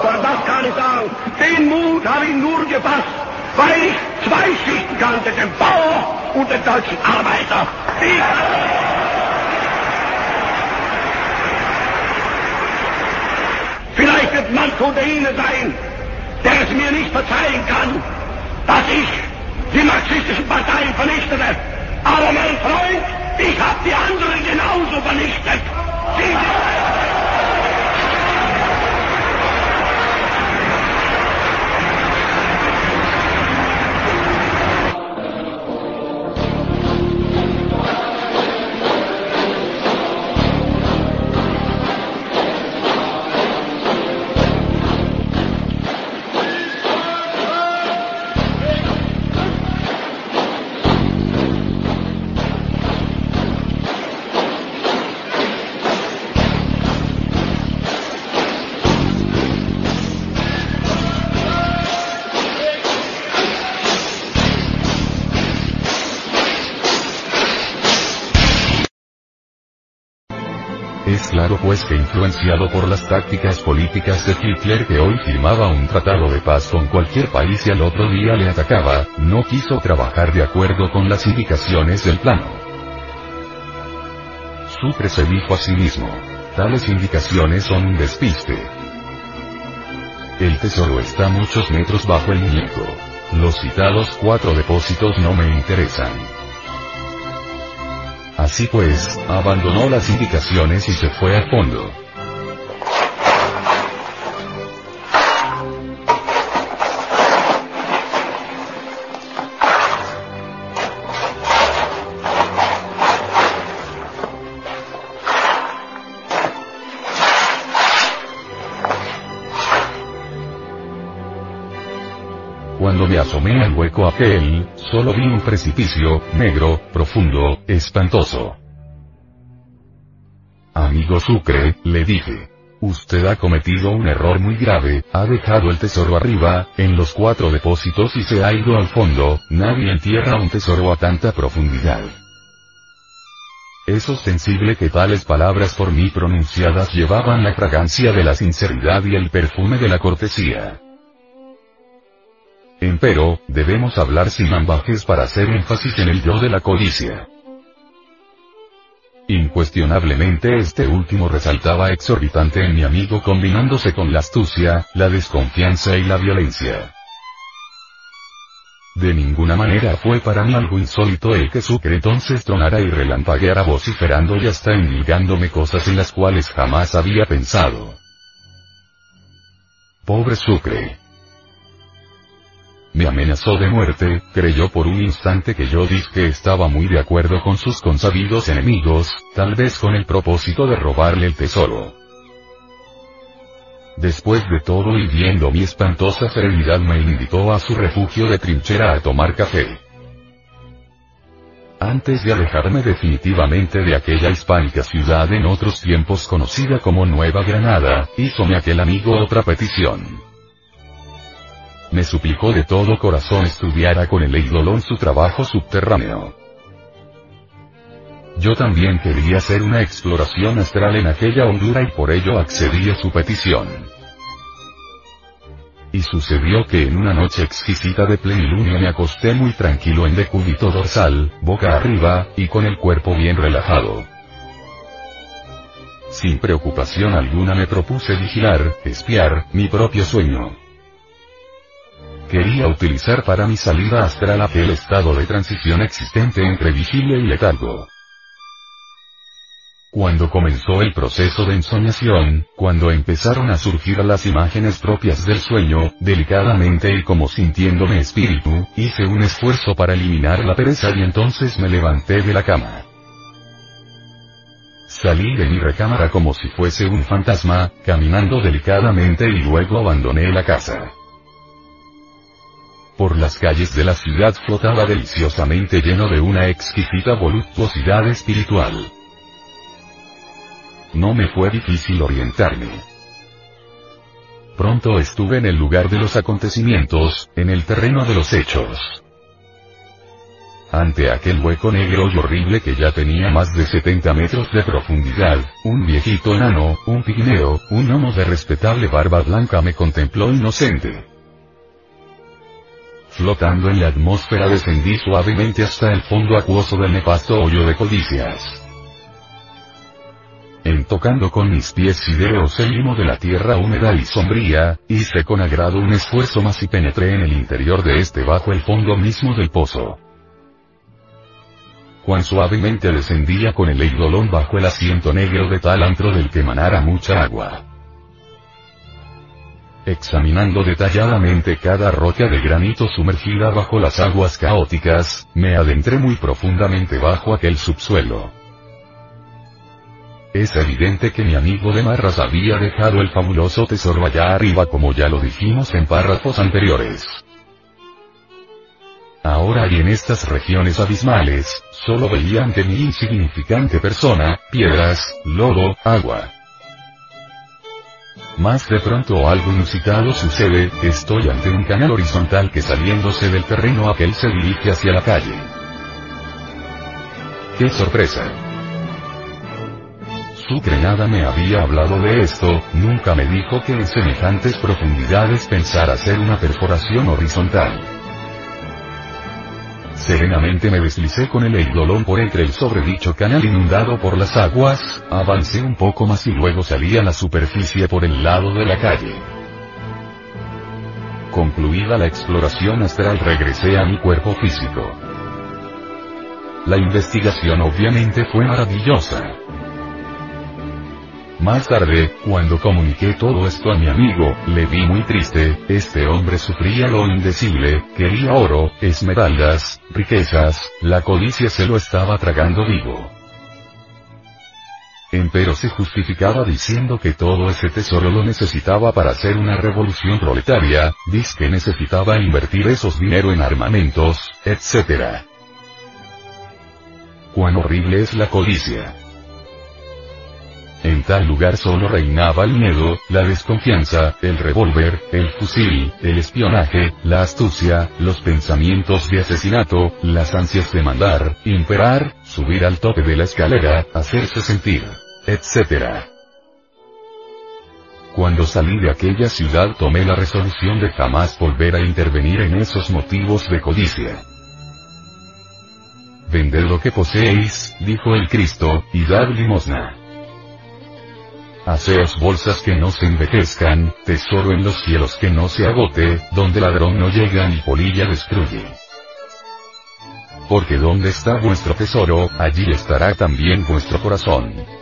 Das 0.00 0.44
kann 0.46 0.64
ich 0.64 0.74
sagen. 0.74 1.10
Den 1.38 1.68
Mut 1.68 2.06
habe 2.06 2.24
ich 2.26 2.34
nur 2.34 2.64
gefasst, 2.66 3.12
weil 3.56 3.88
ich 3.88 3.94
zwei 4.28 4.46
Schichten 4.64 4.98
kannte, 4.98 5.30
den 5.32 5.52
Bauer 5.58 6.06
und 6.34 6.50
den 6.50 6.64
deutschen 6.64 6.98
Arbeiter. 7.04 7.66
Die 8.00 8.20
Vielleicht 13.94 14.32
wird 14.32 14.54
manch 14.54 14.80
unter 14.80 15.02
Ihnen 15.02 15.36
sein, 15.36 15.74
der 16.44 16.52
es 16.62 16.70
mir 16.70 16.90
nicht 16.92 17.12
verzeihen 17.12 17.66
kann, 17.66 18.02
dass 18.66 18.84
ich 18.88 19.08
die 19.74 19.84
marxistischen 19.84 20.46
Parteien 20.48 20.94
vernichtete. 20.94 21.56
Aber 22.04 22.32
mein 22.32 22.56
Freund, 22.58 23.04
ich 23.38 23.60
habe 23.60 23.78
die 23.84 23.94
anderen 23.94 24.40
genauso 24.44 25.00
vernichtet. 25.02 25.60
Sie 26.16 26.71
Pues 71.60 71.84
que 71.84 71.96
influenciado 71.96 72.68
por 72.70 72.88
las 72.88 73.06
tácticas 73.08 73.60
políticas 73.60 74.26
de 74.26 74.32
Hitler 74.40 74.86
que 74.86 74.98
hoy 74.98 75.18
firmaba 75.24 75.68
un 75.68 75.86
tratado 75.86 76.30
de 76.30 76.40
paz 76.40 76.68
con 76.68 76.86
cualquier 76.86 77.28
país 77.28 77.66
y 77.66 77.70
al 77.70 77.82
otro 77.82 78.10
día 78.10 78.34
le 78.34 78.48
atacaba, 78.48 79.06
no 79.18 79.42
quiso 79.44 79.78
trabajar 79.78 80.32
de 80.32 80.42
acuerdo 80.42 80.90
con 80.90 81.08
las 81.08 81.26
indicaciones 81.26 82.04
del 82.04 82.18
plano. 82.18 82.46
Sucre 84.80 85.08
se 85.08 85.24
dijo 85.24 85.54
a 85.54 85.58
sí 85.58 85.72
mismo. 85.72 86.08
Tales 86.56 86.88
indicaciones 86.88 87.64
son 87.64 87.86
un 87.86 87.96
despiste. 87.96 88.56
El 90.40 90.58
tesoro 90.58 91.00
está 91.00 91.28
muchos 91.28 91.70
metros 91.70 92.06
bajo 92.06 92.32
el 92.32 92.38
muñeco. 92.40 92.86
Los 93.34 93.60
citados 93.60 94.18
cuatro 94.20 94.54
depósitos 94.54 95.18
no 95.18 95.34
me 95.34 95.48
interesan. 95.50 96.41
Así 98.42 98.66
pues, 98.66 99.20
abandonó 99.28 99.88
las 99.88 100.10
indicaciones 100.10 100.88
y 100.88 100.92
se 100.94 101.10
fue 101.10 101.36
a 101.36 101.48
fondo. 101.48 102.01
Asomé 123.32 123.64
al 123.64 123.72
hueco 123.72 124.06
aquel, 124.06 124.68
solo 124.76 125.14
vi 125.14 125.26
un 125.26 125.40
precipicio, 125.40 126.20
negro, 126.34 126.78
profundo, 126.92 127.60
espantoso. 127.66 128.56
Amigo 130.74 131.18
Sucre, 131.18 131.76
le 131.84 132.04
dije. 132.04 132.50
Usted 132.82 133.24
ha 133.24 133.36
cometido 133.36 133.90
un 133.90 134.06
error 134.06 134.38
muy 134.38 134.56
grave, 134.56 135.04
ha 135.14 135.24
dejado 135.24 135.70
el 135.70 135.78
tesoro 135.78 136.14
arriba, 136.16 136.68
en 136.76 136.94
los 136.94 137.14
cuatro 137.14 137.50
depósitos 137.50 138.14
y 138.16 138.22
se 138.22 138.44
ha 138.44 138.52
ido 138.52 138.76
al 138.76 138.88
fondo, 138.88 139.38
nadie 139.48 139.92
entierra 139.92 140.38
un 140.38 140.50
tesoro 140.50 140.92
a 140.92 140.96
tanta 140.96 141.32
profundidad. 141.32 142.02
Es 143.86 144.10
ostensible 144.10 144.76
que 144.76 144.90
tales 144.90 145.24
palabras 145.24 145.74
por 145.74 145.90
mí 145.90 146.10
pronunciadas 146.10 146.92
llevaban 146.92 147.42
la 147.42 147.54
fragancia 147.54 148.12
de 148.12 148.24
la 148.24 148.34
sinceridad 148.34 149.02
y 149.06 149.16
el 149.16 149.30
perfume 149.30 149.78
de 149.78 149.88
la 149.88 149.98
cortesía. 149.98 150.81
Empero, 152.82 153.38
debemos 153.46 153.96
hablar 153.96 154.28
sin 154.28 154.52
ambajes 154.52 155.04
para 155.04 155.22
hacer 155.22 155.48
énfasis 155.48 155.96
en 156.00 156.08
el 156.08 156.20
yo 156.20 156.40
de 156.40 156.48
la 156.48 156.58
codicia. 156.58 157.28
Incuestionablemente 159.28 160.56
este 160.56 160.88
último 160.88 161.28
resaltaba 161.28 161.92
exorbitante 161.92 162.64
en 162.64 162.74
mi 162.74 162.82
amigo 162.82 163.22
combinándose 163.22 163.94
con 163.94 164.12
la 164.12 164.18
astucia, 164.18 164.84
la 164.94 165.08
desconfianza 165.08 165.96
y 165.96 166.02
la 166.02 166.16
violencia. 166.16 166.92
De 168.96 169.14
ninguna 169.14 169.54
manera 169.54 169.96
fue 169.96 170.18
para 170.18 170.42
mí 170.42 170.52
algo 170.52 170.76
insólito 170.76 171.36
el 171.36 171.52
que 171.52 171.62
Sucre 171.62 171.94
entonces 171.94 172.44
tronara 172.44 172.80
y 172.80 172.90
relampagueara 172.90 173.62
vociferando 173.62 174.36
y 174.38 174.48
hasta 174.48 174.72
endilgándome 174.72 175.50
cosas 175.50 175.86
en 175.86 175.94
las 175.94 176.10
cuales 176.10 176.48
jamás 176.48 176.96
había 176.96 177.26
pensado. 177.26 177.94
Pobre 180.04 180.34
Sucre. 180.34 181.01
Me 182.94 183.06
amenazó 183.06 183.56
de 183.56 183.70
muerte, 183.70 184.22
creyó 184.34 184.68
por 184.68 184.86
un 184.86 185.00
instante 185.02 185.54
que 185.54 185.66
yo 185.66 185.86
dije 185.86 186.08
que 186.12 186.26
estaba 186.26 186.68
muy 186.68 186.88
de 186.88 187.00
acuerdo 187.00 187.42
con 187.42 187.56
sus 187.56 187.80
consabidos 187.80 188.50
enemigos, 188.50 189.10
tal 189.34 189.54
vez 189.54 189.78
con 189.78 189.94
el 189.94 190.04
propósito 190.04 190.66
de 190.66 190.76
robarle 190.76 191.26
el 191.26 191.34
tesoro. 191.34 191.94
Después 193.96 194.42
de 194.42 194.60
todo 194.60 194.98
y 194.98 195.06
viendo 195.06 195.50
mi 195.50 195.62
espantosa 195.62 196.28
ferilidad 196.28 196.80
me 196.80 196.98
invitó 196.98 197.52
a 197.52 197.58
su 197.58 197.74
refugio 197.74 198.26
de 198.26 198.38
trinchera 198.38 198.92
a 198.94 199.00
tomar 199.00 199.34
café. 199.34 199.78
Antes 201.80 202.22
de 202.24 202.32
alejarme 202.32 202.82
definitivamente 202.82 203.80
de 203.80 203.96
aquella 203.96 204.28
hispánica 204.30 204.82
ciudad 204.82 205.32
en 205.32 205.46
otros 205.46 205.80
tiempos 205.80 206.28
conocida 206.28 206.78
como 206.78 207.06
Nueva 207.06 207.42
Granada, 207.42 208.08
hízome 208.18 208.56
aquel 208.56 208.80
amigo 208.80 209.18
otra 209.18 209.42
petición 209.42 210.31
me 211.92 212.02
suplicó 212.02 212.52
de 212.52 212.64
todo 212.64 212.98
corazón 212.98 213.44
estudiara 213.44 214.08
con 214.08 214.22
el 214.22 214.34
Eidolon 214.34 214.80
su 214.80 214.96
trabajo 214.96 215.44
subterráneo. 215.44 216.34
Yo 218.38 218.54
también 218.54 218.98
quería 218.98 219.36
hacer 219.36 219.62
una 219.62 219.82
exploración 219.82 220.58
astral 220.58 220.96
en 220.96 221.06
aquella 221.06 221.44
hondura 221.44 221.82
y 221.82 221.88
por 221.88 222.10
ello 222.10 222.38
accedí 222.38 222.90
a 222.90 222.96
su 222.96 223.10
petición. 223.10 223.68
Y 225.92 226.00
sucedió 226.00 226.64
que 226.64 226.84
en 226.84 226.96
una 226.96 227.12
noche 227.12 227.42
exquisita 227.42 228.06
de 228.06 228.16
plenilunio 228.16 228.80
me 228.80 228.88
acosté 228.88 229.34
muy 229.34 229.52
tranquilo 229.52 230.06
en 230.06 230.16
decúbito 230.16 230.70
dorsal, 230.70 231.30
boca 231.42 231.76
arriba, 231.76 232.28
y 232.34 232.48
con 232.48 232.64
el 232.64 232.78
cuerpo 232.78 233.14
bien 233.14 233.36
relajado. 233.36 234.02
Sin 236.10 236.38
preocupación 236.38 237.12
alguna 237.12 237.54
me 237.54 237.66
propuse 237.66 238.16
vigilar, 238.16 238.72
espiar, 238.84 239.46
mi 239.52 239.68
propio 239.68 240.04
sueño. 240.04 240.61
Quería 242.32 242.66
utilizar 242.66 243.24
para 243.24 243.46
mi 243.46 243.58
salida 243.58 244.04
astral 244.04 244.40
aquel 244.40 244.70
estado 244.70 245.14
de 245.14 245.26
transición 245.26 245.82
existente 245.82 246.42
entre 246.42 246.72
vigilia 246.72 247.18
y 247.18 247.24
letargo. 247.24 247.86
Cuando 249.90 250.30
comenzó 250.30 250.80
el 250.80 250.94
proceso 250.94 251.44
de 251.44 251.56
ensoñación, 251.56 252.46
cuando 252.56 252.90
empezaron 252.90 253.50
a 253.50 253.58
surgir 253.58 253.98
las 253.98 254.24
imágenes 254.24 254.78
propias 254.78 255.26
del 255.26 255.40
sueño, 255.40 255.92
delicadamente 256.00 256.96
y 256.96 257.02
como 257.02 257.28
sintiéndome 257.28 258.00
espíritu, 258.00 258.66
hice 258.78 259.04
un 259.04 259.22
esfuerzo 259.22 259.74
para 259.74 259.92
eliminar 259.92 260.42
la 260.42 260.54
pereza 260.54 260.88
y 260.88 261.02
entonces 261.02 261.58
me 261.58 261.68
levanté 261.68 262.22
de 262.22 262.32
la 262.32 262.42
cama. 262.42 262.80
Salí 264.88 265.36
de 265.36 265.50
mi 265.50 265.58
recámara 265.58 266.08
como 266.08 266.32
si 266.32 266.48
fuese 266.48 266.86
un 266.86 267.04
fantasma, 267.04 267.70
caminando 267.84 268.40
delicadamente 268.40 269.28
y 269.28 269.42
luego 269.42 269.80
abandoné 269.80 270.32
la 270.32 270.44
casa. 270.44 270.92
Por 273.02 273.18
las 273.18 273.36
calles 273.36 273.74
de 273.74 273.82
la 273.82 273.94
ciudad 273.94 274.32
flotaba 274.46 274.86
deliciosamente 274.86 275.80
lleno 275.80 276.08
de 276.08 276.20
una 276.20 276.46
exquisita 276.46 277.16
voluptuosidad 277.16 278.06
espiritual. 278.06 278.74
No 280.94 281.12
me 281.12 281.26
fue 281.34 281.50
difícil 281.50 282.00
orientarme. 282.00 282.68
Pronto 284.56 285.00
estuve 285.00 285.38
en 285.38 285.46
el 285.46 285.56
lugar 285.56 285.90
de 285.90 285.98
los 285.98 286.14
acontecimientos, 286.14 287.28
en 287.34 287.50
el 287.50 287.64
terreno 287.64 288.04
de 288.04 288.14
los 288.14 288.32
hechos. 288.32 288.78
Ante 290.70 291.10
aquel 291.10 291.44
hueco 291.44 291.72
negro 291.72 292.08
y 292.08 292.16
horrible 292.16 292.60
que 292.60 292.76
ya 292.76 292.92
tenía 292.92 293.30
más 293.30 293.52
de 293.52 293.66
70 293.66 294.14
metros 294.14 294.48
de 294.52 294.62
profundidad, 294.62 295.38
un 295.64 295.84
viejito 295.86 296.36
enano, 296.36 296.78
un 296.86 297.02
pigmeo, 297.02 297.60
un 297.70 297.90
homo 297.90 298.12
de 298.12 298.24
respetable 298.24 298.86
barba 298.86 299.22
blanca 299.22 299.60
me 299.60 299.74
contempló 299.74 300.32
inocente. 300.32 301.11
Flotando 303.12 303.68
en 303.68 303.80
la 303.80 303.88
atmósfera 303.88 304.48
descendí 304.48 304.96
suavemente 304.96 305.62
hasta 305.62 305.92
el 305.92 306.02
fondo 306.02 306.36
acuoso 306.36 306.78
del 306.78 306.92
nefasto 306.92 307.42
hoyo 307.42 307.66
de 307.66 307.74
codicias. 307.74 308.62
En 310.64 310.84
tocando 310.84 311.30
con 311.30 311.50
mis 311.50 311.72
pies 311.72 311.96
sideros 311.98 312.58
el 312.60 312.70
limo 312.70 312.94
de 312.94 313.04
la 313.04 313.18
tierra 313.18 313.58
húmeda 313.58 313.92
y 313.92 314.04
sombría, 314.04 314.78
hice 314.88 315.24
con 315.24 315.42
agrado 315.42 315.78
un 315.78 315.92
esfuerzo 315.92 316.40
más 316.40 316.62
y 316.62 316.68
penetré 316.68 317.14
en 317.14 317.20
el 317.20 317.32
interior 317.32 317.82
de 317.82 317.96
este 317.96 318.22
bajo 318.22 318.50
el 318.52 318.60
fondo 318.60 318.96
mismo 318.96 319.34
del 319.34 319.50
pozo. 319.50 319.98
Cuán 322.06 322.24
suavemente 322.24 322.90
descendía 322.90 323.52
con 323.52 323.68
el 323.68 323.80
eidolón 323.82 324.30
bajo 324.30 324.56
el 324.56 324.64
asiento 324.64 325.12
negro 325.12 325.50
de 325.50 325.58
tal 325.58 325.82
antro 325.82 326.12
del 326.12 326.30
que 326.30 326.40
emanara 326.40 326.80
mucha 326.80 327.22
agua. 327.22 327.71
Examinando 329.84 330.62
detalladamente 330.62 331.56
cada 331.56 331.90
roca 331.90 332.28
de 332.28 332.40
granito 332.40 332.86
sumergida 332.88 333.50
bajo 333.50 333.80
las 333.80 333.98
aguas 333.98 334.38
caóticas, 334.38 335.28
me 335.34 335.56
adentré 335.56 335.98
muy 335.98 336.14
profundamente 336.14 336.98
bajo 336.98 337.34
aquel 337.34 337.56
subsuelo. 337.58 338.30
Es 340.32 340.54
evidente 340.54 341.12
que 341.12 341.24
mi 341.24 341.34
amigo 341.34 341.72
de 341.72 341.82
Marras 341.82 342.20
había 342.20 342.58
dejado 342.58 343.00
el 343.00 343.10
fabuloso 343.10 343.66
tesoro 343.66 344.06
allá 344.06 344.34
arriba 344.34 344.66
como 344.66 344.92
ya 344.92 345.08
lo 345.08 345.20
dijimos 345.20 345.74
en 345.74 345.86
párrafos 345.86 346.38
anteriores. 346.38 347.04
Ahora 349.24 349.66
y 349.66 349.80
en 349.80 349.88
estas 349.88 350.28
regiones 350.28 350.78
abismales, 350.78 351.62
solo 351.72 352.08
veía 352.08 352.44
ante 352.44 352.62
mi 352.64 352.76
insignificante 352.76 353.80
persona, 353.80 354.38
piedras, 354.50 355.14
lodo, 355.24 355.76
agua. 355.84 356.30
Más 358.38 358.66
de 358.68 358.80
pronto 358.80 359.28
algo 359.28 359.52
inusitado 359.52 360.12
sucede, 360.12 360.70
estoy 360.82 361.28
ante 361.28 361.50
un 361.50 361.64
canal 361.64 361.92
horizontal 361.92 362.50
que 362.50 362.62
saliéndose 362.62 363.30
del 363.30 363.44
terreno 363.44 363.90
aquel 363.90 364.14
se 364.14 364.28
dirige 364.28 364.70
hacia 364.70 364.92
la 364.92 365.02
calle. 365.02 365.34
¡Qué 367.58 367.68
sorpresa! 367.68 368.22
Sucre 370.48 370.76
nada 370.80 371.06
me 371.06 371.24
había 371.24 371.62
hablado 371.62 372.00
de 372.00 372.22
esto, 372.22 372.62
nunca 372.72 373.14
me 373.14 373.26
dijo 373.26 373.62
que 373.62 373.74
en 373.74 373.86
semejantes 373.86 374.56
profundidades 374.56 375.46
pensara 375.46 375.92
hacer 375.92 376.18
una 376.18 376.38
perforación 376.38 377.08
horizontal. 377.08 377.91
Serenamente 380.06 380.68
me 380.68 380.80
deslicé 380.80 381.28
con 381.28 381.44
el 381.44 381.54
eidolón 381.54 382.04
por 382.04 382.18
entre 382.18 382.42
el 382.42 382.50
sobredicho 382.52 383.14
canal 383.14 383.44
inundado 383.44 384.00
por 384.00 384.18
las 384.18 384.36
aguas, 384.36 385.04
avancé 385.08 385.62
un 385.62 385.76
poco 385.76 386.06
más 386.06 386.26
y 386.26 386.32
luego 386.32 386.64
salí 386.64 386.96
a 386.96 387.04
la 387.04 387.12
superficie 387.12 387.86
por 387.86 388.04
el 388.04 388.20
lado 388.20 388.52
de 388.52 388.66
la 388.66 388.80
calle. 388.80 389.14
Concluida 391.30 391.96
la 391.96 392.06
exploración 392.06 392.82
astral 392.82 393.20
regresé 393.20 393.78
a 393.78 393.84
mi 393.84 393.96
cuerpo 393.98 394.34
físico. 394.34 394.90
La 396.66 396.78
investigación 396.78 397.60
obviamente 397.60 398.24
fue 398.24 398.44
maravillosa. 398.44 399.22
Más 401.42 401.66
tarde, 401.66 402.14
cuando 402.24 402.60
comuniqué 402.60 403.14
todo 403.14 403.48
esto 403.48 403.72
a 403.72 403.76
mi 403.76 403.88
amigo, 403.88 404.32
le 404.46 404.64
vi 404.64 404.86
muy 404.86 405.02
triste, 405.02 405.58
este 405.68 406.06
hombre 406.06 406.38
sufría 406.38 406.86
lo 406.86 407.04
indecible, 407.08 407.84
quería 407.96 408.32
oro, 408.32 408.70
esmeraldas, 408.80 409.80
riquezas, 409.90 410.70
la 410.82 411.02
codicia 411.02 411.50
se 411.50 411.66
lo 411.66 411.74
estaba 411.74 412.16
tragando 412.16 412.64
vivo. 412.64 413.10
Empero 415.10 415.56
se 415.56 415.68
justificaba 415.68 416.44
diciendo 416.44 416.98
que 416.98 417.12
todo 417.12 417.50
ese 417.50 417.70
tesoro 417.70 418.08
lo 418.08 418.22
necesitaba 418.22 418.92
para 418.92 419.10
hacer 419.10 419.36
una 419.36 419.56
revolución 419.56 420.20
proletaria, 420.20 420.94
dice 421.10 421.34
que 421.36 421.50
necesitaba 421.50 422.20
invertir 422.20 422.68
esos 422.68 423.00
dinero 423.00 423.32
en 423.32 423.42
armamentos, 423.42 424.30
etc. 424.44 425.24
Cuán 427.34 427.56
horrible 427.56 428.00
es 428.00 428.14
la 428.14 428.30
codicia. 428.30 429.01
En 430.82 431.04
tal 431.04 431.26
lugar 431.28 431.56
solo 431.56 431.86
reinaba 431.86 432.42
el 432.44 432.54
miedo, 432.54 432.98
la 433.08 433.22
desconfianza, 433.22 434.16
el 434.20 434.36
revólver, 434.36 435.00
el 435.12 435.30
fusil, 435.30 435.92
el 436.02 436.18
espionaje, 436.18 436.92
la 437.04 437.22
astucia, 437.22 437.88
los 438.00 438.20
pensamientos 438.20 439.08
de 439.08 439.20
asesinato, 439.20 439.92
las 440.02 440.34
ansias 440.34 440.72
de 440.72 440.82
mandar, 440.82 441.36
imperar, 441.44 442.16
subir 442.24 442.64
al 442.64 442.80
tope 442.80 443.02
de 443.02 443.16
la 443.16 443.24
escalera, 443.24 443.86
hacerse 443.94 444.40
sentir, 444.40 444.84
etc. 445.28 446.04
Cuando 448.16 448.44
salí 448.44 448.80
de 448.80 448.90
aquella 448.90 449.28
ciudad 449.28 449.76
tomé 449.78 450.04
la 450.04 450.16
resolución 450.16 450.80
de 450.80 450.90
jamás 450.90 451.38
volver 451.38 451.76
a 451.76 451.80
intervenir 451.80 452.40
en 452.40 452.56
esos 452.56 452.90
motivos 452.90 453.48
de 453.48 453.60
codicia. 453.60 454.20
Vended 456.28 456.64
lo 456.64 456.80
que 456.80 456.90
poseéis, 456.90 457.76
dijo 457.78 458.16
el 458.16 458.28
Cristo, 458.28 458.82
y 458.92 459.04
dad 459.04 459.28
limosna. 459.28 460.01
Haceos 461.64 462.18
bolsas 462.18 462.60
que 462.60 462.74
no 462.74 462.90
se 462.90 463.06
envejezcan, 463.06 463.94
tesoro 464.04 464.50
en 464.50 464.64
los 464.64 464.82
cielos 464.82 465.14
que 465.14 465.30
no 465.30 465.48
se 465.48 465.64
agote, 465.64 466.20
donde 466.32 466.60
ladrón 466.60 466.98
no 466.98 467.08
llega 467.08 467.48
ni 467.48 467.58
polilla 467.58 468.04
destruye. 468.06 468.64
Porque 470.48 470.76
donde 470.76 471.10
está 471.10 471.38
vuestro 471.38 471.74
tesoro, 471.74 472.28
allí 472.36 472.68
estará 472.68 473.14
también 473.14 473.64
vuestro 473.64 474.00
corazón. 474.02 474.81